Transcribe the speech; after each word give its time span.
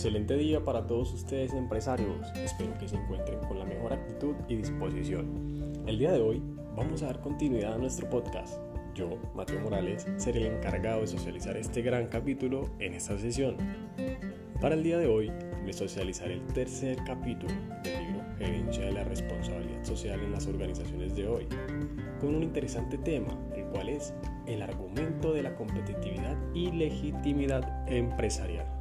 Excelente 0.00 0.34
día 0.38 0.64
para 0.64 0.86
todos 0.86 1.12
ustedes 1.12 1.52
empresarios. 1.52 2.26
Espero 2.34 2.72
que 2.78 2.88
se 2.88 2.96
encuentren 2.96 3.38
con 3.40 3.58
la 3.58 3.66
mejor 3.66 3.92
actitud 3.92 4.34
y 4.48 4.56
disposición. 4.56 5.84
El 5.86 5.98
día 5.98 6.10
de 6.10 6.22
hoy 6.22 6.42
vamos 6.74 7.02
a 7.02 7.08
dar 7.08 7.20
continuidad 7.20 7.74
a 7.74 7.76
nuestro 7.76 8.08
podcast. 8.08 8.62
Yo, 8.94 9.18
Mateo 9.34 9.60
Morales, 9.60 10.06
seré 10.16 10.46
el 10.46 10.54
encargado 10.54 11.02
de 11.02 11.06
socializar 11.06 11.54
este 11.58 11.82
gran 11.82 12.06
capítulo 12.06 12.70
en 12.78 12.94
esta 12.94 13.18
sesión. 13.18 13.58
Para 14.58 14.74
el 14.74 14.82
día 14.82 14.96
de 14.96 15.06
hoy, 15.06 15.30
les 15.66 15.76
socializaré 15.76 16.32
el 16.32 16.46
tercer 16.46 16.96
capítulo 17.04 17.52
del 17.84 18.06
libro 18.06 18.24
Gerencia 18.38 18.86
de 18.86 18.92
la 18.92 19.04
Responsabilidad 19.04 19.84
Social 19.84 20.18
en 20.20 20.32
las 20.32 20.46
Organizaciones 20.46 21.14
de 21.14 21.28
hoy, 21.28 21.46
con 22.22 22.36
un 22.36 22.42
interesante 22.42 22.96
tema, 22.96 23.38
el 23.54 23.66
cual 23.66 23.90
es 23.90 24.14
el 24.46 24.62
argumento 24.62 25.34
de 25.34 25.42
la 25.42 25.54
competitividad 25.56 26.38
y 26.54 26.72
legitimidad 26.72 27.86
empresarial. 27.86 28.79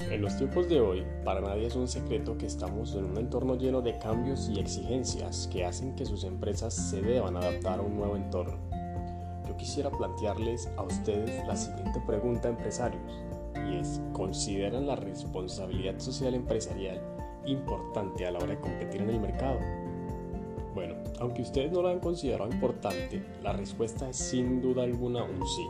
En 0.00 0.22
los 0.22 0.36
tiempos 0.36 0.68
de 0.68 0.80
hoy, 0.80 1.04
para 1.24 1.40
nadie 1.40 1.66
es 1.66 1.76
un 1.76 1.88
secreto 1.88 2.38
que 2.38 2.46
estamos 2.46 2.94
en 2.94 3.04
un 3.04 3.18
entorno 3.18 3.56
lleno 3.56 3.82
de 3.82 3.98
cambios 3.98 4.48
y 4.48 4.60
exigencias 4.60 5.48
que 5.52 5.64
hacen 5.64 5.94
que 5.96 6.06
sus 6.06 6.24
empresas 6.24 6.74
se 6.74 7.02
deban 7.02 7.36
adaptar 7.36 7.80
a 7.80 7.82
un 7.82 7.96
nuevo 7.96 8.16
entorno. 8.16 8.58
Yo 9.46 9.56
quisiera 9.56 9.90
plantearles 9.90 10.70
a 10.76 10.82
ustedes 10.82 11.46
la 11.46 11.56
siguiente 11.56 12.00
pregunta, 12.06 12.48
empresarios, 12.48 13.02
y 13.68 13.76
es, 13.76 14.00
¿consideran 14.12 14.86
la 14.86 14.96
responsabilidad 14.96 15.98
social 15.98 16.34
empresarial 16.34 17.00
importante 17.46 18.26
a 18.26 18.30
la 18.30 18.38
hora 18.38 18.54
de 18.54 18.60
competir 18.60 19.02
en 19.02 19.10
el 19.10 19.20
mercado? 19.20 19.58
Bueno, 20.74 20.96
aunque 21.20 21.42
ustedes 21.42 21.70
no 21.70 21.82
lo 21.82 21.88
han 21.88 22.00
considerado 22.00 22.50
importante, 22.50 23.22
la 23.42 23.52
respuesta 23.52 24.08
es 24.10 24.16
sin 24.16 24.60
duda 24.60 24.82
alguna 24.82 25.22
un 25.22 25.46
sí. 25.46 25.66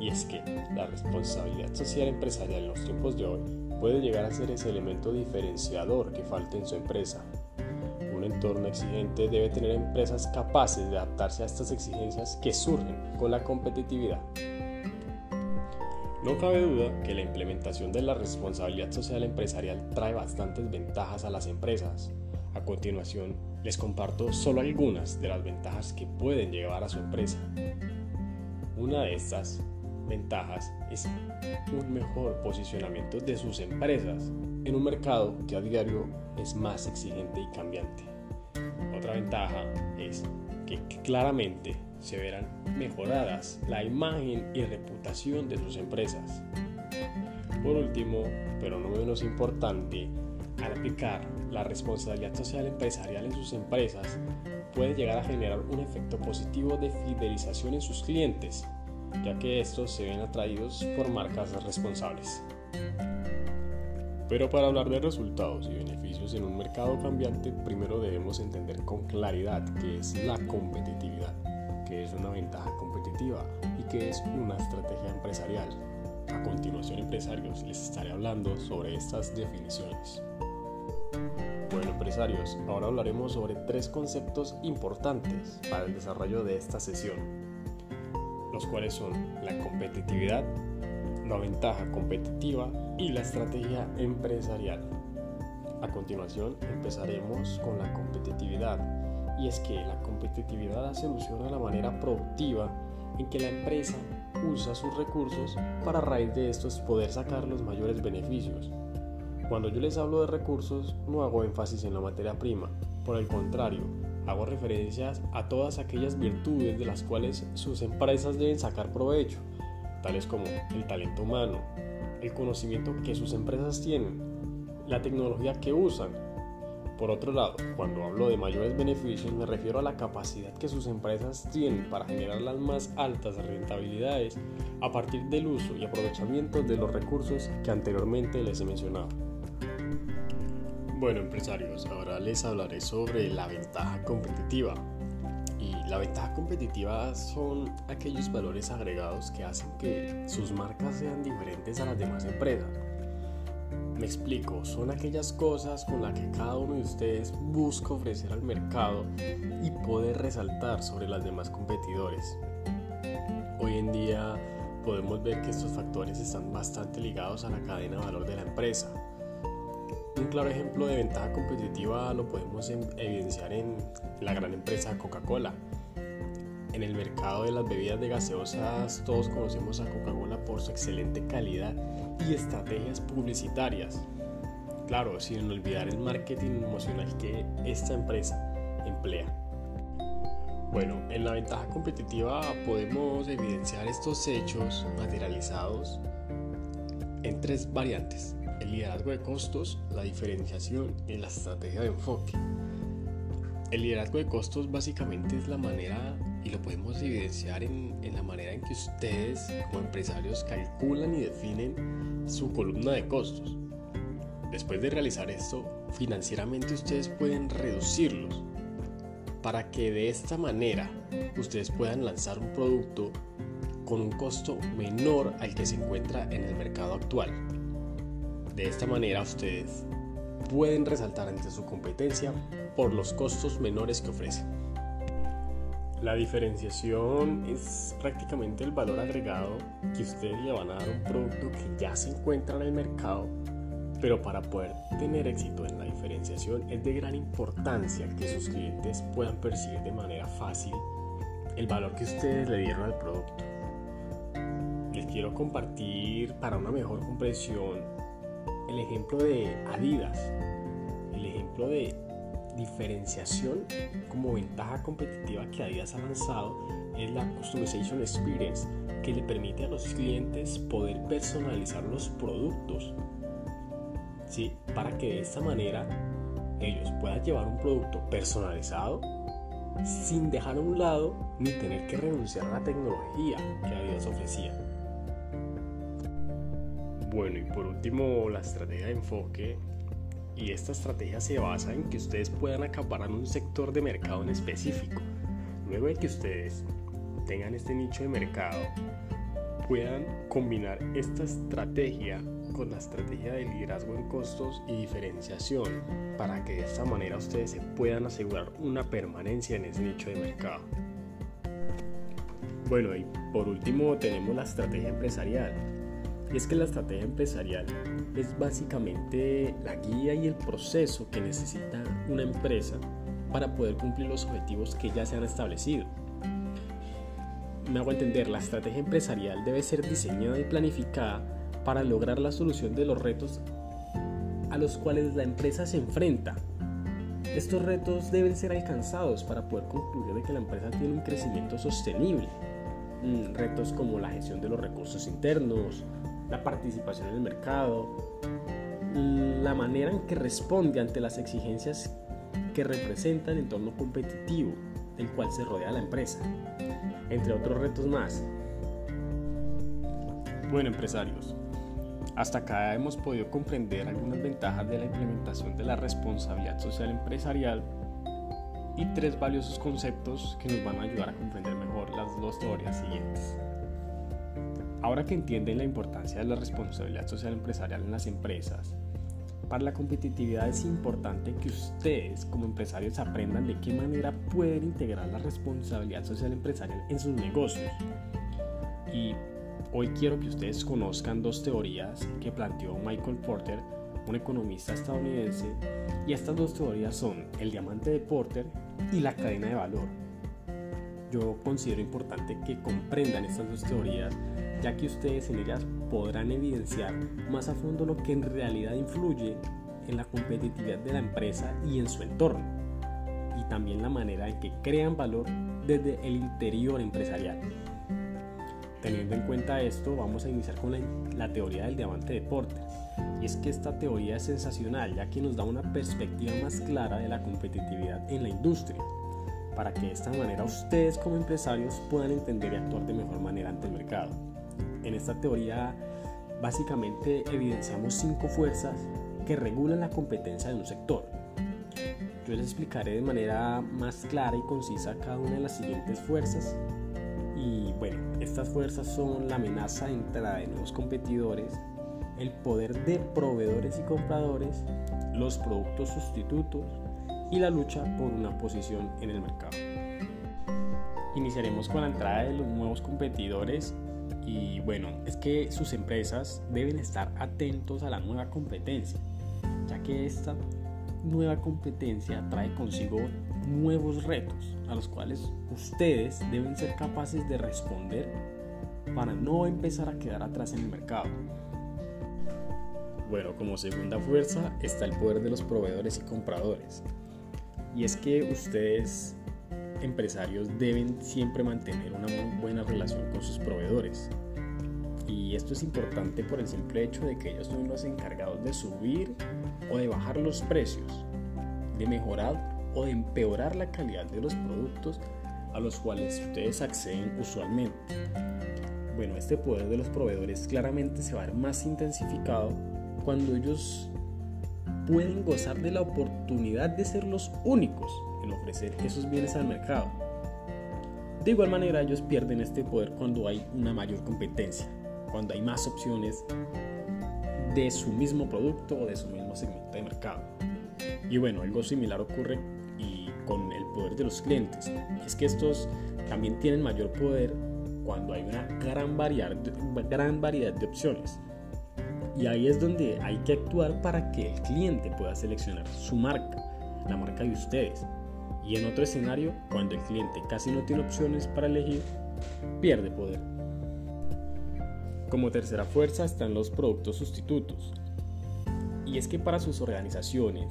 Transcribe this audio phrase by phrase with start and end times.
[0.00, 0.42] Y es que
[0.74, 3.40] la responsabilidad social empresarial en los tiempos de hoy
[3.80, 7.24] puede llegar a ser ese elemento diferenciador que falta en su empresa.
[8.14, 13.30] Un entorno exigente debe tener empresas capaces de adaptarse a estas exigencias que surgen con
[13.30, 14.20] la competitividad.
[16.22, 21.30] No cabe duda que la implementación de la responsabilidad social empresarial trae bastantes ventajas a
[21.30, 22.10] las empresas.
[22.54, 27.38] A continuación, les comparto solo algunas de las ventajas que pueden llevar a su empresa.
[28.76, 29.62] Una de estas
[30.06, 31.08] ventajas es
[31.72, 34.30] un mejor posicionamiento de sus empresas
[34.64, 38.04] en un mercado que a diario es más exigente y cambiante.
[38.96, 39.64] Otra ventaja
[39.98, 40.24] es
[40.66, 46.42] que claramente se verán mejoradas la imagen y reputación de sus empresas.
[47.62, 48.24] Por último,
[48.60, 50.06] pero no menos importante,
[50.72, 54.18] aplicar la responsabilidad social empresarial en sus empresas,
[54.74, 58.66] puede llegar a generar un efecto positivo de fidelización en sus clientes,
[59.24, 62.42] ya que estos se ven atraídos por marcas responsables.
[64.28, 69.06] Pero para hablar de resultados y beneficios en un mercado cambiante, primero debemos entender con
[69.06, 71.34] claridad qué es la competitividad,
[71.86, 73.44] qué es una ventaja competitiva
[73.78, 75.68] y qué es una estrategia empresarial.
[76.32, 80.22] A continuación, empresarios, les estaré hablando sobre estas definiciones.
[82.68, 87.16] Ahora hablaremos sobre tres conceptos importantes para el desarrollo de esta sesión,
[88.52, 90.44] los cuales son la competitividad,
[91.26, 94.82] la ventaja competitiva y la estrategia empresarial.
[95.80, 98.78] A continuación empezaremos con la competitividad
[99.40, 102.70] y es que la competitividad hace alusión a la manera productiva
[103.18, 103.96] en que la empresa
[104.52, 108.70] usa sus recursos para a raíz de estos poder sacar los mayores beneficios.
[109.48, 112.70] Cuando yo les hablo de recursos no hago énfasis en la materia prima,
[113.04, 113.82] por el contrario,
[114.26, 119.38] hago referencias a todas aquellas virtudes de las cuales sus empresas deben sacar provecho,
[120.02, 121.60] tales como el talento humano,
[122.22, 126.10] el conocimiento que sus empresas tienen, la tecnología que usan.
[126.98, 130.86] Por otro lado, cuando hablo de mayores beneficios me refiero a la capacidad que sus
[130.86, 134.38] empresas tienen para generar las más altas rentabilidades
[134.80, 139.33] a partir del uso y aprovechamiento de los recursos que anteriormente les he mencionado.
[141.04, 144.72] Bueno empresarios, ahora les hablaré sobre la ventaja competitiva.
[145.60, 151.78] Y la ventaja competitiva son aquellos valores agregados que hacen que sus marcas sean diferentes
[151.78, 152.70] a las demás empresas.
[153.98, 158.40] Me explico, son aquellas cosas con las que cada uno de ustedes busca ofrecer al
[158.40, 159.04] mercado
[159.62, 162.38] y poder resaltar sobre las demás competidores.
[163.60, 164.36] Hoy en día
[164.86, 168.42] podemos ver que estos factores están bastante ligados a la cadena de valor de la
[168.42, 168.90] empresa.
[170.16, 173.76] Un claro ejemplo de ventaja competitiva lo podemos em, evidenciar en
[174.20, 175.52] la gran empresa Coca-Cola.
[176.72, 181.26] En el mercado de las bebidas de gaseosas todos conocemos a Coca-Cola por su excelente
[181.26, 181.74] calidad
[182.28, 184.00] y estrategias publicitarias.
[184.86, 188.54] Claro, sin olvidar el marketing emocional que esta empresa
[188.86, 189.26] emplea.
[190.72, 196.00] Bueno, en la ventaja competitiva podemos evidenciar estos hechos materializados
[197.22, 198.36] en tres variantes.
[198.74, 202.32] Liderazgo de costos, la diferenciación y la estrategia de enfoque.
[203.70, 208.24] El liderazgo de costos básicamente es la manera, y lo podemos evidenciar en, en, la
[208.24, 213.56] manera en que ustedes como empresarios calculan y definen su columna de costos.
[214.50, 218.42] Después de realizar esto, financieramente ustedes pueden reducirlos
[219.40, 220.90] para que de esta manera
[221.38, 223.12] ustedes puedan lanzar un producto
[223.84, 227.63] con un costo menor al que se encuentra en el mercado actual.
[228.54, 229.84] De esta manera ustedes
[230.48, 232.32] pueden resaltar ante su competencia
[232.76, 234.46] por los costos menores que ofrecen.
[236.02, 239.58] La diferenciación es prácticamente el valor agregado
[239.96, 242.72] que ustedes le van a dar a un producto que ya se encuentra en el
[242.72, 243.26] mercado,
[244.00, 249.02] pero para poder tener éxito en la diferenciación es de gran importancia que sus clientes
[249.14, 250.74] puedan percibir de manera fácil
[251.56, 253.44] el valor que ustedes le dieron al producto.
[254.92, 258.03] Les quiero compartir para una mejor comprensión
[258.68, 260.18] el ejemplo de Adidas,
[261.12, 261.94] el ejemplo de
[262.56, 263.64] diferenciación
[264.08, 266.56] como ventaja competitiva que Adidas ha lanzado
[266.96, 268.68] es la Customization Experience,
[269.02, 272.94] que le permite a los clientes poder personalizar los productos,
[274.28, 274.52] ¿sí?
[274.74, 275.86] para que de esta manera
[276.60, 279.00] ellos puedan llevar un producto personalizado
[279.84, 284.63] sin dejar a un lado ni tener que renunciar a la tecnología que Adidas ofrecía.
[287.14, 289.56] Bueno, y por último, la estrategia de enfoque
[290.36, 294.30] y esta estrategia se basa en que ustedes puedan acaparar un sector de mercado en
[294.30, 295.00] específico.
[295.68, 296.64] Luego de que ustedes
[297.24, 298.60] tengan este nicho de mercado,
[299.68, 302.20] puedan combinar esta estrategia
[302.52, 305.84] con la estrategia de liderazgo en costos y diferenciación
[306.18, 310.16] para que de esta manera ustedes se puedan asegurar una permanencia en ese nicho de
[310.16, 310.64] mercado.
[312.68, 315.52] Bueno, y por último tenemos la estrategia empresarial
[316.36, 317.66] es que la estrategia empresarial
[318.16, 322.76] es básicamente la guía y el proceso que necesita una empresa
[323.32, 325.86] para poder cumplir los objetivos que ya se han establecido.
[327.70, 331.22] Me hago entender, la estrategia empresarial debe ser diseñada y planificada
[331.64, 333.40] para lograr la solución de los retos
[334.50, 336.36] a los cuales la empresa se enfrenta.
[337.24, 341.58] Estos retos deben ser alcanzados para poder concluir de que la empresa tiene un crecimiento
[341.58, 342.28] sostenible.
[343.02, 345.84] Mm, retos como la gestión de los recursos internos,
[346.30, 347.88] la participación en el mercado,
[348.94, 351.94] la manera en que responde ante las exigencias
[352.54, 354.52] que representa el entorno competitivo
[354.96, 356.20] del cual se rodea la empresa,
[357.10, 358.24] entre otros retos más.
[360.50, 361.34] Bueno, empresarios,
[362.16, 367.62] hasta acá hemos podido comprender algunas ventajas de la implementación de la responsabilidad social empresarial
[368.76, 372.78] y tres valiosos conceptos que nos van a ayudar a comprender mejor las dos teorías
[372.78, 373.36] siguientes.
[374.84, 378.74] Ahora que entienden la importancia de la responsabilidad social empresarial en las empresas,
[379.48, 385.06] para la competitividad es importante que ustedes como empresarios aprendan de qué manera pueden integrar
[385.06, 387.72] la responsabilidad social empresarial en sus negocios.
[388.92, 389.14] Y
[389.72, 393.60] hoy quiero que ustedes conozcan dos teorías que planteó Michael Porter,
[394.06, 395.50] un economista estadounidense,
[396.06, 398.44] y estas dos teorías son el diamante de Porter
[398.92, 399.88] y la cadena de valor.
[401.10, 404.14] Yo considero importante que comprendan estas dos teorías
[404.64, 406.94] ya que ustedes en ellas podrán evidenciar
[407.30, 409.36] más a fondo lo que en realidad influye
[409.86, 412.42] en la competitividad de la empresa y en su entorno,
[413.38, 415.26] y también la manera en que crean valor
[415.66, 417.42] desde el interior empresarial.
[418.80, 420.72] Teniendo en cuenta esto, vamos a iniciar con
[421.14, 422.62] la, teoría del diamante de Porter.
[423.20, 426.98] Y es que esta teoría es sensacional, ya que nos da una perspectiva más clara
[426.98, 428.80] de la competitividad en la industria,
[429.54, 433.50] para que de esta manera ustedes como empresarios puedan entender y actuar de mejor manera
[433.50, 434.33] ante el mercado.
[434.84, 435.74] En esta teoría
[436.42, 438.86] básicamente evidenciamos cinco fuerzas
[439.26, 441.06] que regulan la competencia de un sector.
[442.26, 446.56] Yo les explicaré de manera más clara y concisa cada una de las siguientes fuerzas.
[447.36, 451.52] Y bueno, estas fuerzas son la amenaza de entrada de nuevos competidores,
[452.18, 454.64] el poder de proveedores y compradores,
[455.14, 456.64] los productos sustitutos
[457.30, 459.56] y la lucha por una posición en el mercado.
[461.16, 463.74] Iniciaremos con la entrada de los nuevos competidores
[464.26, 468.98] y bueno, es que sus empresas deben estar atentos a la nueva competencia,
[469.68, 470.34] ya que esta
[471.04, 472.98] nueva competencia trae consigo
[473.46, 478.10] nuevos retos a los cuales ustedes deben ser capaces de responder
[478.94, 481.10] para no empezar a quedar atrás en el mercado.
[483.10, 486.82] Bueno, como segunda fuerza está el poder de los proveedores y compradores.
[487.76, 489.14] Y es que ustedes
[489.84, 492.06] empresarios deben siempre mantener una
[492.40, 494.10] buena relación con sus proveedores.
[495.06, 498.52] Y esto es importante por el simple hecho de que ellos son los encargados de
[498.52, 499.14] subir
[499.70, 501.04] o de bajar los precios,
[501.78, 505.00] de mejorar o de empeorar la calidad de los productos
[505.52, 507.76] a los cuales ustedes acceden usualmente.
[508.96, 512.50] Bueno, este poder de los proveedores claramente se va a ver más intensificado
[513.04, 513.90] cuando ellos
[514.86, 517.90] pueden gozar de la oportunidad de ser los únicos
[518.24, 519.90] en ofrecer esos bienes al mercado.
[521.24, 524.66] De igual manera, ellos pierden este poder cuando hay una mayor competencia,
[525.10, 526.24] cuando hay más opciones
[527.54, 530.22] de su mismo producto o de su mismo segmento de mercado.
[531.08, 532.38] Y bueno, algo similar ocurre
[533.26, 534.70] con el poder de los clientes.
[535.04, 535.68] Es que estos
[536.08, 537.34] también tienen mayor poder
[537.84, 539.34] cuando hay una gran variedad,
[539.88, 541.18] gran variedad de opciones.
[542.16, 546.38] Y ahí es donde hay que actuar para que el cliente pueda seleccionar su marca,
[546.88, 547.84] la marca de ustedes.
[548.46, 551.80] Y en otro escenario, cuando el cliente casi no tiene opciones para elegir,
[552.60, 553.20] pierde poder.
[555.10, 557.72] Como tercera fuerza están los productos sustitutos.
[558.86, 560.46] Y es que para sus organizaciones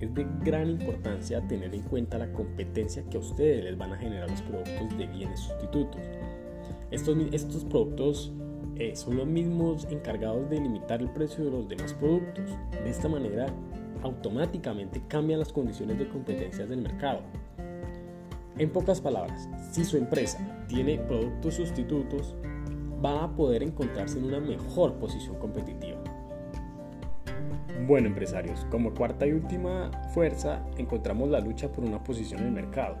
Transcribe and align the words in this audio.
es 0.00 0.14
de 0.14 0.26
gran 0.44 0.70
importancia 0.70 1.46
tener 1.48 1.74
en 1.74 1.82
cuenta 1.82 2.18
la 2.18 2.32
competencia 2.32 3.02
que 3.10 3.16
a 3.16 3.20
ustedes 3.20 3.64
les 3.64 3.76
van 3.76 3.92
a 3.92 3.96
generar 3.96 4.30
los 4.30 4.42
productos 4.42 4.96
de 4.96 5.06
bienes 5.06 5.40
sustitutos. 5.40 6.00
Estos, 6.90 7.16
estos 7.32 7.64
productos 7.64 8.32
eh, 8.76 8.94
son 8.94 9.16
los 9.16 9.26
mismos 9.26 9.86
encargados 9.90 10.48
de 10.50 10.60
limitar 10.60 11.00
el 11.00 11.10
precio 11.10 11.44
de 11.44 11.50
los 11.50 11.68
demás 11.68 11.92
productos. 11.94 12.44
De 12.72 12.90
esta 12.90 13.08
manera, 13.08 13.46
automáticamente 14.02 15.02
cambian 15.08 15.40
las 15.40 15.52
condiciones 15.52 15.98
de 15.98 16.08
competencia 16.08 16.66
del 16.66 16.82
mercado. 16.82 17.20
En 18.58 18.70
pocas 18.70 19.00
palabras, 19.00 19.48
si 19.70 19.84
su 19.84 19.96
empresa 19.96 20.38
tiene 20.66 20.98
productos 20.98 21.54
sustitutos, 21.54 22.34
va 23.04 23.24
a 23.24 23.30
poder 23.30 23.62
encontrarse 23.62 24.18
en 24.18 24.24
una 24.24 24.40
mejor 24.40 24.94
posición 24.94 25.36
competitiva. 25.36 25.98
Bueno, 27.86 28.08
empresarios, 28.08 28.66
como 28.70 28.92
cuarta 28.92 29.26
y 29.26 29.32
última 29.32 29.90
fuerza 30.12 30.62
encontramos 30.76 31.28
la 31.28 31.40
lucha 31.40 31.70
por 31.70 31.84
una 31.84 32.02
posición 32.02 32.40
en 32.40 32.46
el 32.48 32.52
mercado. 32.52 32.96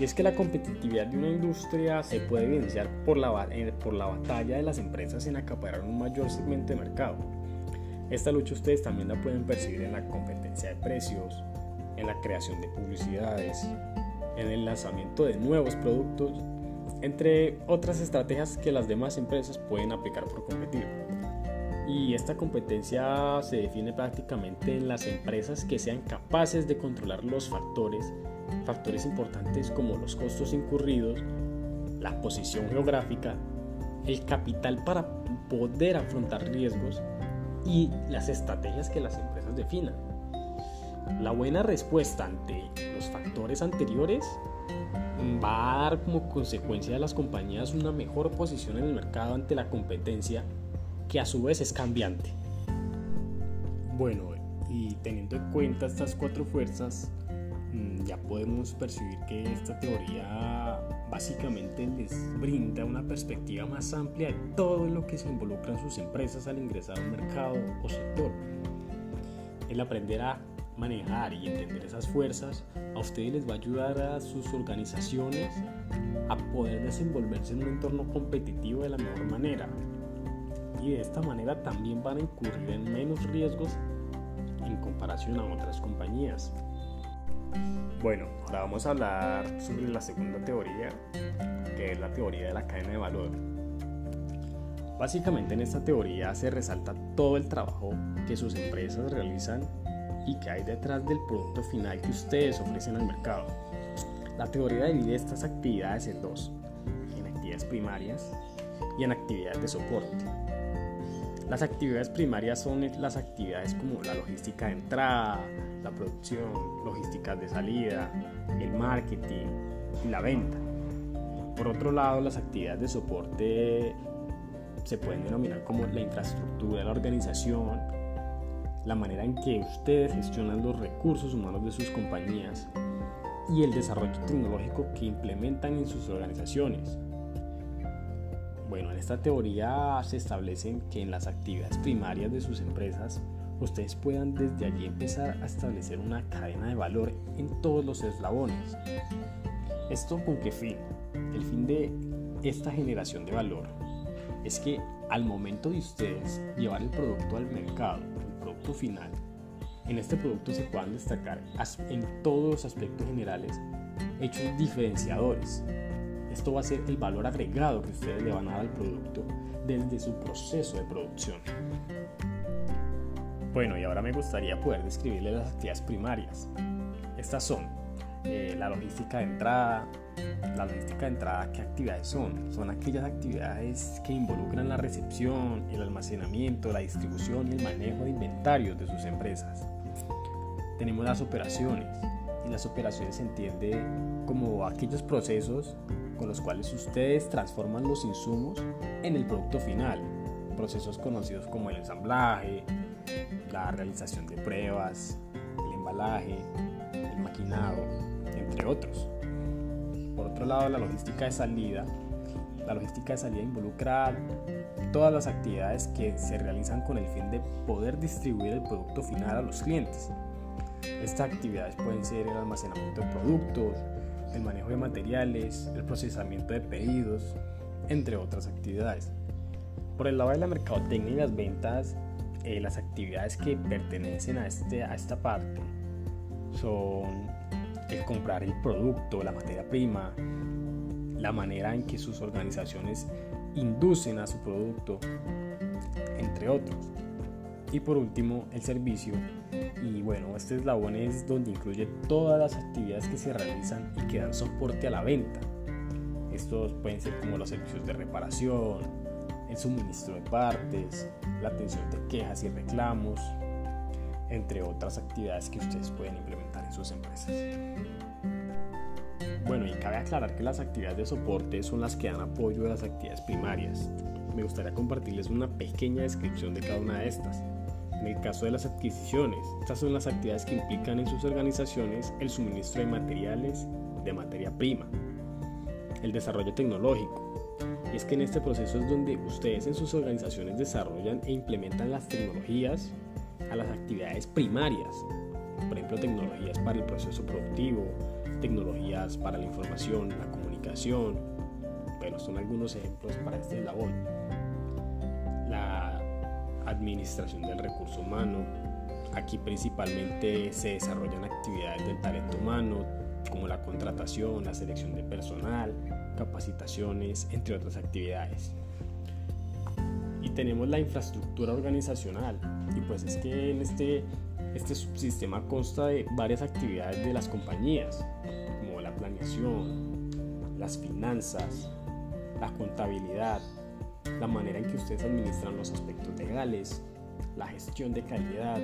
Y 0.00 0.04
es 0.04 0.14
que 0.14 0.22
la 0.22 0.34
competitividad 0.34 1.06
de 1.06 1.18
una 1.18 1.28
industria 1.28 2.02
se 2.02 2.20
puede 2.20 2.46
evidenciar 2.46 2.88
por 3.04 3.16
la, 3.18 3.46
eh, 3.50 3.72
por 3.72 3.92
la 3.92 4.06
batalla 4.06 4.56
de 4.56 4.62
las 4.62 4.78
empresas 4.78 5.26
en 5.26 5.36
acaparar 5.36 5.82
un 5.82 5.98
mayor 5.98 6.30
segmento 6.30 6.72
de 6.72 6.80
mercado. 6.80 7.18
Esta 8.10 8.30
lucha 8.32 8.54
ustedes 8.54 8.82
también 8.82 9.08
la 9.08 9.20
pueden 9.20 9.44
percibir 9.44 9.82
en 9.82 9.92
la 9.92 10.06
competencia 10.08 10.70
de 10.70 10.76
precios, 10.76 11.42
en 11.96 12.06
la 12.06 12.20
creación 12.20 12.60
de 12.60 12.68
publicidades, 12.68 13.66
en 14.36 14.48
el 14.48 14.64
lanzamiento 14.64 15.24
de 15.24 15.36
nuevos 15.36 15.76
productos, 15.76 16.32
entre 17.00 17.58
otras 17.66 18.00
estrategias 18.00 18.56
que 18.58 18.72
las 18.72 18.88
demás 18.88 19.18
empresas 19.18 19.58
pueden 19.58 19.92
aplicar 19.92 20.24
por 20.24 20.44
competir. 20.44 20.86
Y 21.88 22.14
esta 22.14 22.36
competencia 22.36 23.42
se 23.42 23.56
define 23.56 23.92
prácticamente 23.92 24.76
en 24.76 24.88
las 24.88 25.06
empresas 25.06 25.64
que 25.64 25.78
sean 25.78 26.00
capaces 26.02 26.68
de 26.68 26.78
controlar 26.78 27.24
los 27.24 27.48
factores, 27.48 28.12
factores 28.64 29.04
importantes 29.04 29.70
como 29.70 29.96
los 29.96 30.14
costos 30.14 30.52
incurridos, 30.52 31.22
la 32.00 32.20
posición 32.20 32.68
geográfica, 32.68 33.36
el 34.06 34.24
capital 34.24 34.82
para 34.84 35.06
poder 35.48 35.96
afrontar 35.96 36.44
riesgos 36.52 37.02
y 37.64 37.90
las 38.08 38.28
estrategias 38.28 38.90
que 38.90 39.00
las 39.00 39.18
empresas 39.18 39.54
definan. 39.56 39.94
La 41.20 41.30
buena 41.32 41.62
respuesta 41.62 42.24
ante 42.24 42.62
los 42.94 43.06
factores 43.10 43.62
anteriores 43.62 44.24
va 45.42 45.74
a 45.74 45.82
dar 45.82 46.02
como 46.02 46.28
consecuencia 46.28 46.92
de 46.94 46.98
las 46.98 47.14
compañías 47.14 47.74
una 47.74 47.92
mejor 47.92 48.30
posición 48.30 48.78
en 48.78 48.84
el 48.84 48.94
mercado 48.94 49.34
ante 49.34 49.54
la 49.54 49.68
competencia 49.68 50.44
que 51.08 51.20
a 51.20 51.24
su 51.24 51.42
vez 51.42 51.60
es 51.60 51.72
cambiante. 51.72 52.32
Bueno, 53.98 54.30
y 54.70 54.94
teniendo 55.02 55.36
en 55.36 55.50
cuenta 55.50 55.86
estas 55.86 56.14
cuatro 56.14 56.44
fuerzas, 56.44 57.10
ya 58.04 58.16
podemos 58.16 58.74
percibir 58.74 59.18
que 59.28 59.52
esta 59.52 59.78
teoría 59.80 60.80
básicamente 61.10 61.86
les 61.86 62.12
brinda 62.40 62.84
una 62.84 63.02
perspectiva 63.02 63.66
más 63.66 63.92
amplia 63.94 64.28
de 64.28 64.34
todo 64.56 64.86
lo 64.86 65.06
que 65.06 65.16
se 65.16 65.28
involucra 65.28 65.72
en 65.72 65.78
sus 65.78 65.98
empresas 65.98 66.46
al 66.46 66.58
ingresar 66.58 66.98
a 66.98 67.02
un 67.02 67.10
mercado 67.10 67.54
o 67.82 67.88
sector. 67.88 68.30
El 69.68 69.80
aprender 69.80 70.20
a 70.20 70.40
manejar 70.76 71.32
y 71.32 71.48
entender 71.48 71.84
esas 71.84 72.08
fuerzas 72.08 72.64
a 72.94 72.98
ustedes 72.98 73.32
les 73.32 73.48
va 73.48 73.52
a 73.52 73.56
ayudar 73.56 74.00
a 74.00 74.20
sus 74.20 74.52
organizaciones 74.52 75.54
a 76.28 76.36
poder 76.52 76.82
desenvolverse 76.82 77.52
en 77.52 77.62
un 77.62 77.68
entorno 77.74 78.04
competitivo 78.12 78.82
de 78.82 78.90
la 78.90 78.96
mejor 78.96 79.30
manera, 79.30 79.68
y 80.82 80.90
de 80.90 81.00
esta 81.00 81.22
manera 81.22 81.62
también 81.62 82.02
van 82.02 82.18
a 82.18 82.20
incurrir 82.20 82.68
en 82.68 82.92
menos 82.92 83.22
riesgos 83.30 83.76
en 84.64 84.76
comparación 84.78 85.38
a 85.38 85.44
otras 85.44 85.80
compañías. 85.80 86.52
Bueno, 88.02 88.26
ahora 88.46 88.62
vamos 88.62 88.86
a 88.86 88.90
hablar 88.90 89.60
sobre 89.60 89.88
la 89.88 90.00
segunda 90.00 90.44
teoría, 90.44 90.88
que 91.76 91.92
es 91.92 92.00
la 92.00 92.12
teoría 92.12 92.48
de 92.48 92.54
la 92.54 92.66
cadena 92.66 92.90
de 92.90 92.96
valor. 92.96 93.30
Básicamente 94.98 95.54
en 95.54 95.60
esta 95.60 95.84
teoría 95.84 96.34
se 96.34 96.50
resalta 96.50 96.94
todo 97.16 97.36
el 97.36 97.48
trabajo 97.48 97.90
que 98.26 98.36
sus 98.36 98.54
empresas 98.54 99.10
realizan 99.10 99.62
y 100.26 100.38
que 100.38 100.50
hay 100.50 100.62
detrás 100.62 101.04
del 101.06 101.18
producto 101.26 101.62
final 101.64 102.00
que 102.00 102.10
ustedes 102.10 102.60
ofrecen 102.60 102.96
al 102.96 103.06
mercado. 103.06 103.46
La 104.38 104.46
teoría 104.46 104.86
divide 104.86 105.14
estas 105.14 105.44
actividades 105.44 106.06
en 106.06 106.22
dos, 106.22 106.52
en 107.16 107.26
actividades 107.26 107.64
primarias 107.64 108.32
y 108.98 109.04
en 109.04 109.12
actividades 109.12 109.60
de 109.62 109.68
soporte. 109.68 110.41
Las 111.48 111.62
actividades 111.62 112.08
primarias 112.08 112.62
son 112.62 112.88
las 113.00 113.16
actividades 113.16 113.74
como 113.74 114.02
la 114.02 114.14
logística 114.14 114.66
de 114.66 114.72
entrada, 114.72 115.40
la 115.82 115.90
producción, 115.90 116.52
logística 116.84 117.36
de 117.36 117.48
salida, 117.48 118.10
el 118.60 118.72
marketing 118.72 119.46
y 120.04 120.08
la 120.08 120.20
venta. 120.20 120.56
Por 121.56 121.68
otro 121.68 121.92
lado, 121.92 122.20
las 122.20 122.36
actividades 122.36 122.80
de 122.80 122.88
soporte 122.88 123.94
se 124.84 124.98
pueden 124.98 125.24
denominar 125.24 125.62
como 125.64 125.86
la 125.86 126.00
infraestructura 126.00 126.84
la 126.84 126.90
organización, 126.90 127.80
la 128.84 128.94
manera 128.94 129.22
en 129.22 129.34
que 129.34 129.60
ustedes 129.60 130.12
gestionan 130.12 130.62
los 130.62 130.78
recursos 130.78 131.34
humanos 131.34 131.64
de 131.64 131.70
sus 131.70 131.90
compañías 131.90 132.68
y 133.50 133.62
el 133.62 133.72
desarrollo 133.72 134.18
tecnológico 134.26 134.86
que 134.94 135.04
implementan 135.06 135.74
en 135.74 135.86
sus 135.86 136.08
organizaciones. 136.08 136.98
Bueno, 138.72 138.90
en 138.90 138.98
esta 138.98 139.20
teoría 139.20 140.00
se 140.02 140.16
establecen 140.16 140.80
que 140.90 141.02
en 141.02 141.10
las 141.10 141.26
actividades 141.26 141.76
primarias 141.76 142.32
de 142.32 142.40
sus 142.40 142.58
empresas 142.60 143.20
ustedes 143.60 143.94
puedan 143.94 144.32
desde 144.32 144.64
allí 144.64 144.86
empezar 144.86 145.36
a 145.42 145.44
establecer 145.44 145.98
una 145.98 146.26
cadena 146.30 146.68
de 146.68 146.74
valor 146.74 147.12
en 147.36 147.60
todos 147.60 147.84
los 147.84 148.02
eslabones. 148.02 148.74
¿Esto 149.90 150.24
con 150.24 150.38
qué 150.38 150.50
fin? 150.50 150.78
El 151.34 151.44
fin 151.44 151.66
de 151.66 151.92
esta 152.42 152.70
generación 152.70 153.26
de 153.26 153.32
valor 153.32 153.68
es 154.42 154.58
que 154.58 154.80
al 155.10 155.26
momento 155.26 155.68
de 155.68 155.76
ustedes 155.76 156.40
llevar 156.56 156.80
el 156.80 156.88
producto 156.88 157.36
al 157.36 157.44
mercado, 157.52 158.00
el 158.02 158.40
producto 158.40 158.72
final, 158.72 159.10
en 159.86 159.98
este 159.98 160.16
producto 160.16 160.50
se 160.50 160.62
puedan 160.62 160.94
destacar 160.94 161.42
en 161.90 162.22
todos 162.22 162.52
los 162.52 162.64
aspectos 162.64 163.06
generales 163.06 163.60
hechos 164.18 164.56
diferenciadores 164.56 165.62
esto 166.32 166.52
va 166.54 166.60
a 166.60 166.64
ser 166.64 166.80
el 166.88 166.96
valor 166.96 167.26
agregado 167.26 167.82
que 167.82 167.90
ustedes 167.90 168.22
le 168.22 168.32
van 168.32 168.48
a 168.48 168.52
dar 168.52 168.60
al 168.60 168.70
producto 168.70 169.22
desde 169.66 170.00
su 170.00 170.14
proceso 170.20 170.78
de 170.78 170.84
producción. 170.84 171.40
Bueno, 173.52 173.78
y 173.78 173.84
ahora 173.84 174.00
me 174.00 174.12
gustaría 174.12 174.58
poder 174.58 174.82
describirles 174.82 175.34
las 175.34 175.48
actividades 175.50 175.82
primarias. 175.82 176.48
Estas 177.18 177.44
son 177.44 177.66
eh, 178.24 178.54
la 178.58 178.70
logística 178.70 179.18
de 179.18 179.24
entrada. 179.24 179.86
La 180.56 180.66
logística 180.66 181.00
de 181.00 181.06
entrada, 181.06 181.52
¿qué 181.52 181.62
actividades 181.62 182.06
son? 182.08 182.52
Son 182.52 182.70
aquellas 182.70 183.04
actividades 183.04 184.00
que 184.04 184.12
involucran 184.12 184.68
la 184.68 184.76
recepción, 184.76 185.64
el 185.70 185.82
almacenamiento, 185.82 186.72
la 186.72 186.80
distribución 186.80 187.48
y 187.48 187.52
el 187.52 187.62
manejo 187.62 188.04
de 188.04 188.10
inventarios 188.10 188.78
de 188.78 188.86
sus 188.86 189.04
empresas. 189.04 189.66
Tenemos 190.78 191.04
las 191.04 191.20
operaciones, 191.20 191.86
y 192.46 192.50
las 192.50 192.66
operaciones 192.66 193.16
se 193.16 193.22
entiende 193.22 193.82
como 194.26 194.66
aquellos 194.66 195.02
procesos 195.02 195.76
con 196.22 196.28
los 196.28 196.40
cuales 196.40 196.72
ustedes 196.72 197.28
transforman 197.28 197.82
los 197.82 198.04
insumos 198.04 198.64
en 199.02 199.16
el 199.16 199.26
producto 199.26 199.58
final. 199.58 200.00
Procesos 200.56 200.96
conocidos 200.96 201.48
como 201.48 201.68
el 201.68 201.78
ensamblaje, 201.78 202.62
la 203.50 203.72
realización 203.72 204.28
de 204.28 204.36
pruebas, 204.36 205.18
el 205.58 205.74
embalaje, 205.74 206.38
el 206.92 207.18
maquinado, 207.18 207.84
entre 208.36 208.64
otros. 208.64 209.08
Por 210.14 210.28
otro 210.28 210.46
lado, 210.46 210.68
la 210.68 210.78
logística 210.78 211.24
de 211.24 211.32
salida. 211.32 211.84
La 212.68 212.74
logística 212.74 213.14
de 213.14 213.18
salida 213.18 213.42
involucra 213.42 214.16
todas 214.92 215.12
las 215.12 215.26
actividades 215.26 215.88
que 215.88 216.16
se 216.16 216.38
realizan 216.38 216.82
con 216.82 216.98
el 216.98 217.08
fin 217.08 217.32
de 217.32 217.40
poder 217.66 217.98
distribuir 217.98 218.52
el 218.52 218.62
producto 218.62 219.02
final 219.02 219.38
a 219.38 219.42
los 219.42 219.60
clientes. 219.60 220.08
Estas 221.02 221.32
actividades 221.32 221.74
pueden 221.74 222.04
ser 222.04 222.28
el 222.28 222.36
almacenamiento 222.36 223.00
de 223.00 223.06
productos, 223.08 223.76
el 224.34 224.42
manejo 224.42 224.68
de 224.68 224.76
materiales, 224.76 225.70
el 225.74 225.84
procesamiento 225.84 226.54
de 226.54 226.60
pedidos, 226.60 227.36
entre 227.88 228.16
otras 228.16 228.46
actividades. 228.46 229.10
Por 229.96 230.08
el 230.08 230.18
lado 230.18 230.30
de 230.30 230.38
la 230.38 230.46
mercadotecnia 230.46 231.12
y 231.12 231.16
las 231.16 231.34
ventas, 231.34 231.96
eh, 232.44 232.60
las 232.60 232.76
actividades 232.76 233.36
que 233.36 233.56
pertenecen 233.56 234.38
a, 234.38 234.46
este, 234.46 234.82
a 234.82 234.94
esta 234.94 235.16
parte 235.16 235.60
son 236.52 237.30
el 237.90 238.04
comprar 238.04 238.42
el 238.42 238.52
producto, 238.62 239.22
la 239.22 239.32
materia 239.32 239.68
prima, 239.68 240.12
la 241.18 241.32
manera 241.32 241.74
en 241.74 241.84
que 241.84 241.98
sus 241.98 242.20
organizaciones 242.20 243.06
inducen 243.54 244.18
a 244.18 244.26
su 244.26 244.38
producto, 244.38 244.98
entre 246.18 246.48
otros. 246.48 246.90
Y 247.70 247.80
por 247.80 247.96
último, 247.96 248.46
el 248.52 248.62
servicio. 248.62 249.14
Y 249.82 250.00
bueno, 250.02 250.36
este 250.36 250.56
eslabón 250.56 250.96
es 250.96 251.26
donde 251.26 251.50
incluye 251.50 251.86
todas 252.08 252.38
las 252.38 252.56
actividades 252.56 253.06
que 253.08 253.18
se 253.18 253.32
realizan 253.32 253.92
y 253.96 254.06
que 254.08 254.20
dan 254.20 254.32
soporte 254.32 254.86
a 254.86 254.90
la 254.90 255.02
venta. 255.02 255.40
Estos 256.32 256.72
pueden 256.74 257.00
ser 257.00 257.20
como 257.20 257.36
los 257.36 257.50
servicios 257.50 257.84
de 257.84 257.92
reparación, 257.92 258.80
el 259.50 259.56
suministro 259.56 260.14
de 260.14 260.22
partes, 260.22 261.10
la 261.42 261.48
atención 261.48 261.82
de 261.90 261.98
quejas 262.08 262.42
y 262.44 262.48
reclamos, 262.48 263.20
entre 264.30 264.62
otras 264.62 264.96
actividades 264.96 265.50
que 265.50 265.58
ustedes 265.58 265.90
pueden 265.90 266.16
implementar 266.16 266.64
en 266.64 266.72
sus 266.72 266.90
empresas. 266.90 267.30
Bueno, 269.46 269.66
y 269.66 269.72
cabe 269.72 269.96
aclarar 269.96 270.34
que 270.34 270.42
las 270.42 270.60
actividades 270.60 270.96
de 270.96 271.06
soporte 271.06 271.62
son 271.62 271.80
las 271.80 271.96
que 271.96 272.10
dan 272.10 272.20
apoyo 272.20 272.64
a 272.64 272.70
las 272.70 272.82
actividades 272.82 273.20
primarias. 273.22 273.90
Me 274.34 274.42
gustaría 274.42 274.72
compartirles 274.72 275.28
una 275.28 275.48
pequeña 275.48 276.02
descripción 276.02 276.54
de 276.54 276.60
cada 276.60 276.78
una 276.78 277.00
de 277.00 277.08
estas. 277.08 277.42
En 278.02 278.08
el 278.08 278.20
caso 278.20 278.46
de 278.46 278.50
las 278.50 278.66
adquisiciones, 278.66 279.38
estas 279.60 279.78
son 279.78 279.92
las 279.92 280.08
actividades 280.08 280.44
que 280.44 280.56
implican 280.56 280.98
en 280.98 281.06
sus 281.06 281.22
organizaciones 281.22 282.12
el 282.18 282.28
suministro 282.28 282.80
de 282.80 282.88
materiales 282.88 283.68
de 284.02 284.12
materia 284.12 284.50
prima, 284.50 284.88
el 286.02 286.10
desarrollo 286.10 286.52
tecnológico. 286.52 287.56
Y 287.92 287.96
es 287.96 288.04
que 288.04 288.14
en 288.14 288.22
este 288.22 288.40
proceso 288.40 288.80
es 288.80 288.90
donde 288.90 289.16
ustedes 289.18 289.68
en 289.68 289.74
sus 289.74 289.94
organizaciones 289.94 290.58
desarrollan 290.58 291.20
e 291.26 291.30
implementan 291.30 291.92
las 291.92 292.08
tecnologías 292.08 292.90
a 293.52 293.54
las 293.54 293.68
actividades 293.68 294.26
primarias, 294.26 294.96
por 295.68 295.78
ejemplo, 295.78 295.96
tecnologías 295.96 296.58
para 296.58 296.80
el 296.80 296.84
proceso 296.84 297.24
productivo, 297.24 297.84
tecnologías 298.40 299.16
para 299.16 299.38
la 299.38 299.44
información, 299.44 300.08
la 300.08 300.28
comunicación. 300.28 301.20
Bueno, 302.00 302.18
son 302.18 302.36
algunos 302.36 302.74
ejemplos 302.74 303.16
para 303.24 303.36
este 303.36 303.60
eslabón. 303.60 303.92
Administración 306.82 307.42
del 307.42 307.58
recurso 307.58 308.00
humano. 308.00 308.38
Aquí 309.14 309.38
principalmente 309.38 310.52
se 310.52 310.70
desarrollan 310.70 311.22
actividades 311.24 311.86
del 311.86 312.00
talento 312.00 312.38
humano, 312.38 312.84
como 313.30 313.46
la 313.46 313.62
contratación, 313.62 314.42
la 314.42 314.52
selección 314.52 314.92
de 314.96 315.04
personal, 315.04 315.72
capacitaciones, 316.18 317.28
entre 317.30 317.54
otras 317.54 317.76
actividades. 317.76 318.50
Y 320.22 320.30
tenemos 320.30 320.68
la 320.68 320.80
infraestructura 320.80 321.52
organizacional, 321.52 322.36
y 322.76 322.80
pues 322.80 323.04
es 323.04 323.16
que 323.16 323.52
en 323.52 323.62
este, 323.62 324.02
este 324.52 324.74
subsistema 324.74 325.40
consta 325.42 325.86
de 325.86 326.04
varias 326.16 326.42
actividades 326.42 327.06
de 327.06 327.12
las 327.12 327.28
compañías, 327.28 328.04
como 328.58 328.80
la 328.80 328.92
planeación, 328.92 330.10
las 330.58 330.78
finanzas, 330.78 331.70
la 332.40 332.50
contabilidad, 332.54 333.40
la 334.22 334.28
manera 334.28 334.60
en 334.60 334.64
que 334.66 334.76
ustedes 334.76 335.02
administran 335.02 335.56
los 335.56 335.72
aspectos 335.72 336.16
legales, 336.16 336.80
la 337.36 337.48
gestión 337.48 337.92
de 337.92 338.04
calidad. 338.04 338.60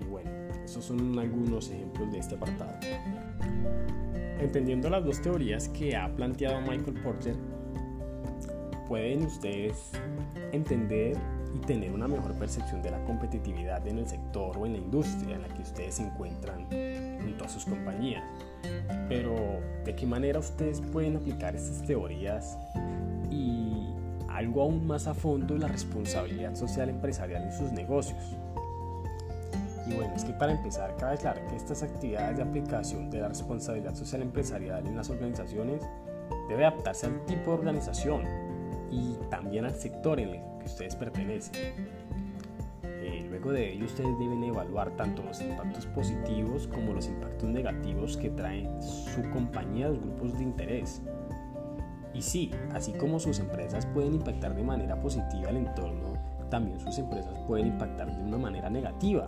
Y 0.00 0.04
bueno, 0.04 0.30
esos 0.64 0.84
son 0.84 1.18
algunos 1.18 1.68
ejemplos 1.68 2.12
de 2.12 2.18
este 2.20 2.36
apartado. 2.36 2.78
Entendiendo 4.38 4.88
las 4.88 5.04
dos 5.04 5.20
teorías 5.20 5.68
que 5.70 5.96
ha 5.96 6.14
planteado 6.14 6.60
Michael 6.60 6.94
Porter, 7.02 7.34
pueden 8.86 9.24
ustedes 9.24 9.90
entender 10.52 11.16
y 11.52 11.58
tener 11.66 11.90
una 11.90 12.06
mejor 12.06 12.32
percepción 12.34 12.82
de 12.82 12.92
la 12.92 13.04
competitividad 13.04 13.84
en 13.88 13.98
el 13.98 14.06
sector 14.06 14.56
o 14.56 14.64
en 14.64 14.74
la 14.74 14.78
industria 14.78 15.34
en 15.34 15.42
la 15.42 15.48
que 15.48 15.62
ustedes 15.62 15.96
se 15.96 16.04
encuentran 16.04 16.68
junto 17.20 17.44
a 17.44 17.48
sus 17.48 17.64
compañías. 17.64 18.22
Pero, 19.08 19.34
¿de 19.84 19.96
qué 19.96 20.06
manera 20.06 20.38
ustedes 20.38 20.80
pueden 20.80 21.16
aplicar 21.16 21.56
estas 21.56 21.84
teorías 21.84 22.56
y 23.28 23.61
algo 24.42 24.62
aún 24.62 24.86
más 24.86 25.06
a 25.06 25.14
fondo 25.14 25.56
la 25.56 25.68
responsabilidad 25.68 26.54
social 26.54 26.88
empresarial 26.88 27.44
en 27.44 27.52
sus 27.52 27.72
negocios? 27.72 28.36
Y 29.86 29.94
bueno, 29.94 30.14
es 30.14 30.24
que 30.24 30.32
para 30.32 30.52
empezar, 30.52 30.94
cabe 30.96 31.14
aclarar 31.14 31.46
que 31.46 31.56
estas 31.56 31.82
actividades 31.82 32.36
de 32.36 32.42
aplicación 32.42 33.10
de 33.10 33.20
la 33.20 33.28
responsabilidad 33.28 33.94
social 33.94 34.22
empresarial 34.22 34.86
en 34.86 34.96
las 34.96 35.10
organizaciones 35.10 35.82
debe 36.48 36.64
adaptarse 36.64 37.06
al 37.06 37.24
tipo 37.26 37.50
de 37.52 37.58
organización 37.58 38.22
y 38.90 39.16
también 39.30 39.64
al 39.64 39.74
sector 39.74 40.20
en 40.20 40.28
el 40.28 40.58
que 40.58 40.66
ustedes 40.66 40.94
pertenecen. 40.94 41.54
Eh, 42.84 43.26
luego 43.28 43.50
de 43.50 43.72
ello, 43.72 43.86
ustedes 43.86 44.16
deben 44.18 44.44
evaluar 44.44 44.90
tanto 44.96 45.22
los 45.22 45.40
impactos 45.40 45.86
positivos 45.86 46.68
como 46.68 46.92
los 46.92 47.08
impactos 47.08 47.48
negativos 47.48 48.16
que 48.16 48.30
traen 48.30 48.80
su 48.80 49.22
compañía 49.30 49.86
a 49.86 49.88
los 49.90 50.00
grupos 50.00 50.38
de 50.38 50.44
interés. 50.44 51.02
Y 52.14 52.22
sí, 52.22 52.50
así 52.74 52.92
como 52.92 53.18
sus 53.18 53.38
empresas 53.38 53.86
pueden 53.86 54.14
impactar 54.14 54.54
de 54.54 54.62
manera 54.62 55.00
positiva 55.00 55.50
el 55.50 55.56
entorno, 55.56 56.18
también 56.50 56.78
sus 56.80 56.98
empresas 56.98 57.32
pueden 57.46 57.68
impactar 57.68 58.14
de 58.14 58.22
una 58.22 58.36
manera 58.36 58.68
negativa. 58.68 59.26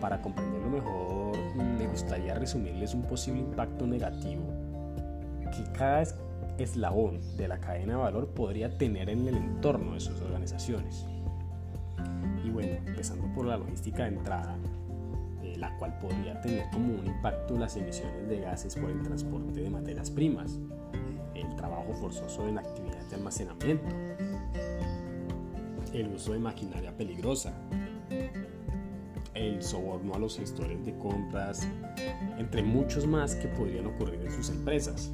Para 0.00 0.22
comprenderlo 0.22 0.70
mejor, 0.70 1.36
me 1.54 1.86
gustaría 1.86 2.34
resumirles 2.34 2.94
un 2.94 3.02
posible 3.02 3.40
impacto 3.40 3.86
negativo 3.86 4.42
que 5.54 5.62
cada 5.72 6.04
eslabón 6.58 7.20
de 7.36 7.48
la 7.48 7.58
cadena 7.58 7.94
de 7.94 7.98
valor 7.98 8.28
podría 8.28 8.76
tener 8.78 9.10
en 9.10 9.28
el 9.28 9.36
entorno 9.36 9.94
de 9.94 10.00
sus 10.00 10.20
organizaciones. 10.20 11.06
Y 12.44 12.50
bueno, 12.50 12.72
empezando 12.86 13.26
por 13.34 13.46
la 13.46 13.56
logística 13.56 14.04
de 14.04 14.16
entrada, 14.16 14.56
eh, 15.42 15.56
la 15.58 15.76
cual 15.78 15.98
podría 15.98 16.40
tener 16.40 16.70
como 16.70 16.94
un 16.94 17.06
impacto 17.06 17.58
las 17.58 17.76
emisiones 17.76 18.28
de 18.28 18.40
gases 18.40 18.74
por 18.76 18.90
el 18.90 19.02
transporte 19.02 19.60
de 19.60 19.70
materias 19.70 20.10
primas, 20.10 20.58
el 21.34 21.54
trabajo 21.56 21.92
forzoso 21.94 22.46
en 22.48 22.58
actividades 22.58 23.10
de 23.10 23.16
almacenamiento, 23.16 23.94
el 25.92 26.08
uso 26.12 26.32
de 26.32 26.38
maquinaria 26.38 26.96
peligrosa, 26.96 27.52
el 29.34 29.62
soborno 29.62 30.14
a 30.14 30.18
los 30.18 30.36
gestores 30.36 30.84
de 30.84 30.96
compras, 30.98 31.66
entre 32.38 32.62
muchos 32.62 33.06
más 33.06 33.34
que 33.34 33.48
podrían 33.48 33.86
ocurrir 33.86 34.20
en 34.20 34.30
sus 34.30 34.50
empresas. 34.50 35.10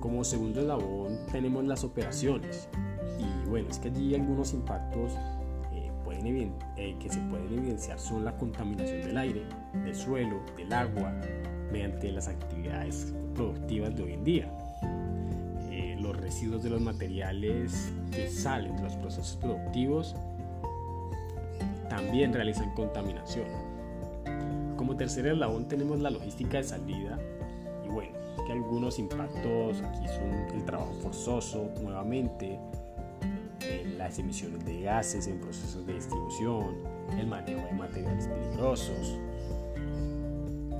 Como 0.00 0.22
segundo 0.24 0.60
eslabón 0.60 1.18
tenemos 1.32 1.64
las 1.64 1.82
operaciones 1.84 2.68
y 3.18 3.48
bueno, 3.48 3.68
es 3.70 3.78
que 3.78 3.88
allí 3.88 4.14
algunos 4.14 4.52
impactos 4.52 5.12
eh, 5.72 5.90
pueden 6.04 6.26
eh, 6.76 6.96
que 7.00 7.08
se 7.08 7.18
pueden 7.22 7.58
evidenciar 7.58 7.98
son 7.98 8.24
la 8.24 8.36
contaminación 8.36 9.02
del 9.02 9.16
aire, 9.16 9.42
del 9.84 9.94
suelo, 9.94 10.40
del 10.56 10.72
agua, 10.72 11.12
mediante 11.72 12.10
las 12.12 12.28
actividades 12.28 13.12
productivas 13.34 13.94
de 13.96 14.02
hoy 14.02 14.12
en 14.12 14.24
día. 14.24 14.50
Eh, 15.70 15.96
los 16.00 16.16
residuos 16.16 16.62
de 16.62 16.70
los 16.70 16.80
materiales 16.80 17.92
que 18.10 18.28
salen 18.30 18.76
de 18.76 18.82
los 18.82 18.94
procesos 18.94 19.36
productivos 19.36 20.14
también 21.88 22.32
realizan 22.32 22.74
contaminación. 22.74 23.46
Como 24.76 24.96
tercer 24.96 25.26
eslabón 25.26 25.68
tenemos 25.68 26.00
la 26.00 26.10
logística 26.10 26.58
de 26.58 26.64
salida 26.64 27.18
y 27.84 27.88
bueno, 27.88 28.12
que 28.46 28.52
algunos 28.52 28.98
impactos 28.98 29.80
aquí 29.82 30.06
son 30.08 30.56
el 30.56 30.64
trabajo 30.64 30.92
forzoso 31.02 31.70
nuevamente, 31.82 32.58
eh, 33.62 33.94
las 33.96 34.18
emisiones 34.18 34.64
de 34.64 34.82
gases 34.82 35.26
en 35.26 35.40
procesos 35.40 35.86
de 35.86 35.94
distribución, 35.94 36.76
el 37.18 37.26
manejo 37.26 37.64
de 37.66 37.72
materiales 37.72 38.28
peligrosos. 38.28 39.18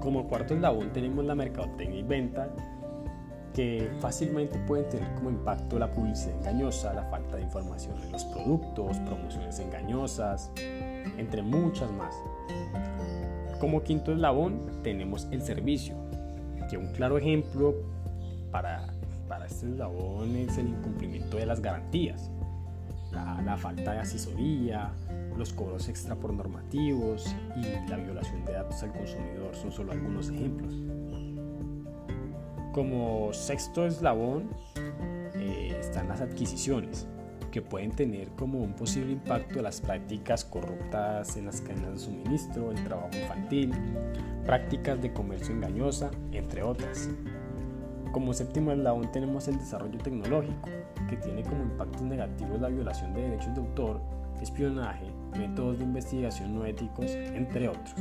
Como 0.07 0.29
cuarto 0.29 0.55
eslabón 0.55 0.93
tenemos 0.93 1.25
la 1.25 1.35
mercadotecnia 1.35 1.99
y 1.99 2.05
venta 2.05 2.49
que 3.53 3.91
fácilmente 3.99 4.57
pueden 4.61 4.89
tener 4.89 5.13
como 5.17 5.31
impacto 5.31 5.81
la 5.81 5.91
publicidad 5.91 6.37
engañosa, 6.37 6.95
la 6.95 7.03
falta 7.07 7.35
de 7.35 7.43
información 7.43 8.01
de 8.01 8.13
los 8.13 8.25
productos, 8.27 8.99
promociones 9.01 9.59
engañosas, 9.59 10.53
entre 11.19 11.43
muchas 11.43 11.91
más. 11.91 12.15
Como 13.59 13.83
quinto 13.83 14.13
eslabón 14.13 14.81
tenemos 14.85 15.27
el 15.33 15.43
servicio, 15.43 15.97
que 16.71 16.79
un 16.79 16.87
claro 16.93 17.19
ejemplo 17.19 17.75
para, 18.53 18.87
para 19.27 19.47
este 19.47 19.67
eslabón 19.67 20.37
es 20.37 20.57
el 20.57 20.69
incumplimiento 20.69 21.37
de 21.37 21.47
las 21.47 21.61
garantías, 21.61 22.31
la, 23.17 23.43
la 23.43 23.57
falta 23.57 23.93
de 23.93 23.99
asesoría, 23.99 24.93
los 25.37 25.53
cobros 25.53 25.89
extra 25.89 26.15
por 26.15 26.33
normativos 26.33 27.35
y 27.57 27.91
la 27.91 27.97
violación 27.97 28.45
de 28.45 28.53
datos 28.53 28.83
al 28.83 28.93
consumidor 28.93 29.55
son 29.55 29.73
solo 29.73 29.93
algunos 29.93 30.31
ejemplos. 30.31 30.75
Como 32.73 33.33
sexto 33.33 33.87
eslabón 33.87 34.51
eh, 35.35 35.77
están 35.81 36.09
las 36.09 36.21
adquisiciones, 36.21 37.07
que 37.51 37.63
pueden 37.63 37.91
tener 37.93 38.29
como 38.31 38.59
un 38.59 38.75
posible 38.75 39.13
impacto 39.13 39.63
las 39.63 39.81
prácticas 39.81 40.45
corruptas 40.45 41.37
en 41.39 41.47
las 41.47 41.63
cadenas 41.63 41.93
de 41.93 41.99
suministro, 42.01 42.71
el 42.71 42.85
trabajo 42.85 43.11
infantil, 43.15 43.73
prácticas 44.45 45.01
de 45.01 45.13
comercio 45.13 45.55
engañosa, 45.55 46.11
entre 46.33 46.63
otras. 46.63 47.09
Como 48.17 48.33
séptimo 48.33 48.73
eslabón 48.73 49.13
tenemos 49.13 49.47
el 49.47 49.59
desarrollo 49.59 49.99
tecnológico, 49.99 50.71
que 51.07 51.19
tiene 51.19 51.43
como 51.43 51.65
impactos 51.65 52.01
negativos 52.01 52.59
la 52.63 52.69
violación 52.69 53.13
de 53.13 53.21
derechos 53.21 53.55
de 53.55 53.61
autor, 53.61 54.01
espionaje, 54.41 55.05
métodos 55.39 55.77
de 55.77 55.85
investigación 55.85 56.55
no 56.55 56.65
éticos, 56.65 57.11
entre 57.11 57.69
otros. 57.69 57.95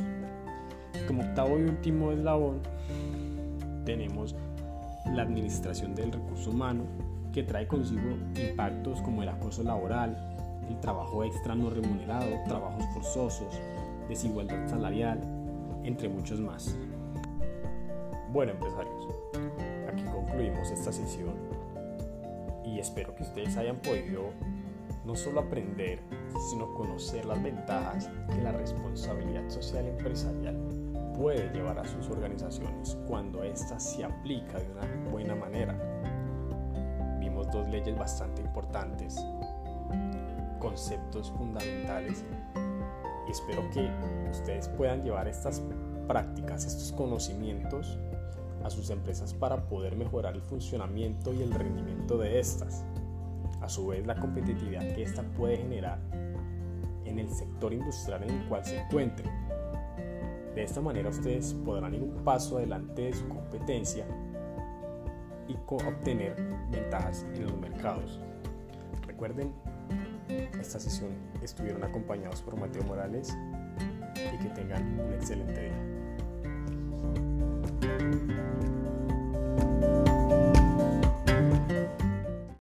Como 1.06 1.20
octavo 1.22 1.58
y 1.58 1.64
último 1.64 2.12
eslabón 2.12 2.60
tenemos 3.84 4.34
la 5.14 5.20
administración 5.20 5.94
del 5.94 6.10
recurso 6.10 6.50
humano, 6.50 6.84
que 7.30 7.42
trae 7.42 7.68
consigo 7.68 8.16
impactos 8.36 9.02
como 9.02 9.22
el 9.22 9.28
acoso 9.28 9.62
laboral, 9.64 10.16
el 10.66 10.80
trabajo 10.80 11.24
extra 11.24 11.54
no 11.54 11.68
remunerado, 11.68 12.30
trabajos 12.48 12.86
forzosos, 12.94 13.52
desigualdad 14.08 14.66
salarial, 14.66 15.20
entre 15.84 16.08
muchos 16.08 16.40
más. 16.40 16.74
Bueno, 18.32 18.52
empresarios, 18.52 19.15
concluimos 20.36 20.70
esta 20.70 20.92
sesión 20.92 21.34
y 22.62 22.78
espero 22.78 23.14
que 23.14 23.22
ustedes 23.22 23.56
hayan 23.56 23.76
podido 23.76 24.32
no 25.06 25.14
solo 25.14 25.40
aprender, 25.40 25.98
sino 26.50 26.74
conocer 26.74 27.24
las 27.24 27.42
ventajas 27.42 28.10
que 28.28 28.42
la 28.42 28.52
responsabilidad 28.52 29.48
social 29.48 29.86
empresarial 29.86 30.54
puede 31.16 31.50
llevar 31.54 31.78
a 31.78 31.86
sus 31.86 32.10
organizaciones 32.10 32.98
cuando 33.08 33.44
ésta 33.44 33.80
se 33.80 34.04
aplica 34.04 34.58
de 34.58 34.70
una 34.72 35.10
buena 35.10 35.34
manera. 35.34 35.74
Vimos 37.18 37.50
dos 37.50 37.66
leyes 37.68 37.96
bastante 37.96 38.42
importantes, 38.42 39.16
conceptos 40.58 41.30
fundamentales 41.30 42.26
y 43.26 43.30
espero 43.30 43.62
que 43.70 43.88
ustedes 44.30 44.68
puedan 44.68 45.02
llevar 45.02 45.28
estas 45.28 45.62
prácticas, 46.06 46.66
estos 46.66 46.92
conocimientos 46.92 47.98
a 48.66 48.70
sus 48.70 48.90
empresas 48.90 49.32
para 49.32 49.68
poder 49.68 49.96
mejorar 49.96 50.34
el 50.34 50.42
funcionamiento 50.42 51.32
y 51.32 51.42
el 51.42 51.52
rendimiento 51.52 52.18
de 52.18 52.40
estas. 52.40 52.84
A 53.60 53.68
su 53.68 53.86
vez, 53.86 54.06
la 54.06 54.16
competitividad 54.16 54.82
que 54.94 55.02
ésta 55.04 55.22
puede 55.22 55.56
generar 55.56 55.98
en 57.04 57.18
el 57.18 57.30
sector 57.30 57.72
industrial 57.72 58.24
en 58.24 58.30
el 58.30 58.48
cual 58.48 58.64
se 58.64 58.78
encuentren. 58.78 59.30
De 60.54 60.62
esta 60.62 60.80
manera 60.80 61.10
ustedes 61.10 61.54
podrán 61.64 61.94
ir 61.94 62.02
un 62.02 62.24
paso 62.24 62.58
adelante 62.58 63.02
de 63.02 63.12
su 63.12 63.28
competencia 63.28 64.06
y 65.48 65.56
obtener 65.68 66.34
ventajas 66.70 67.24
en 67.34 67.44
los 67.44 67.56
mercados. 67.58 68.20
Recuerden, 69.06 69.52
esta 70.58 70.80
sesión 70.80 71.10
estuvieron 71.42 71.84
acompañados 71.84 72.42
por 72.42 72.58
Mateo 72.58 72.82
Morales 72.84 73.36
y 74.16 74.38
que 74.38 74.48
tengan 74.50 74.98
un 74.98 75.12
excelente 75.12 75.60
día. 75.60 75.96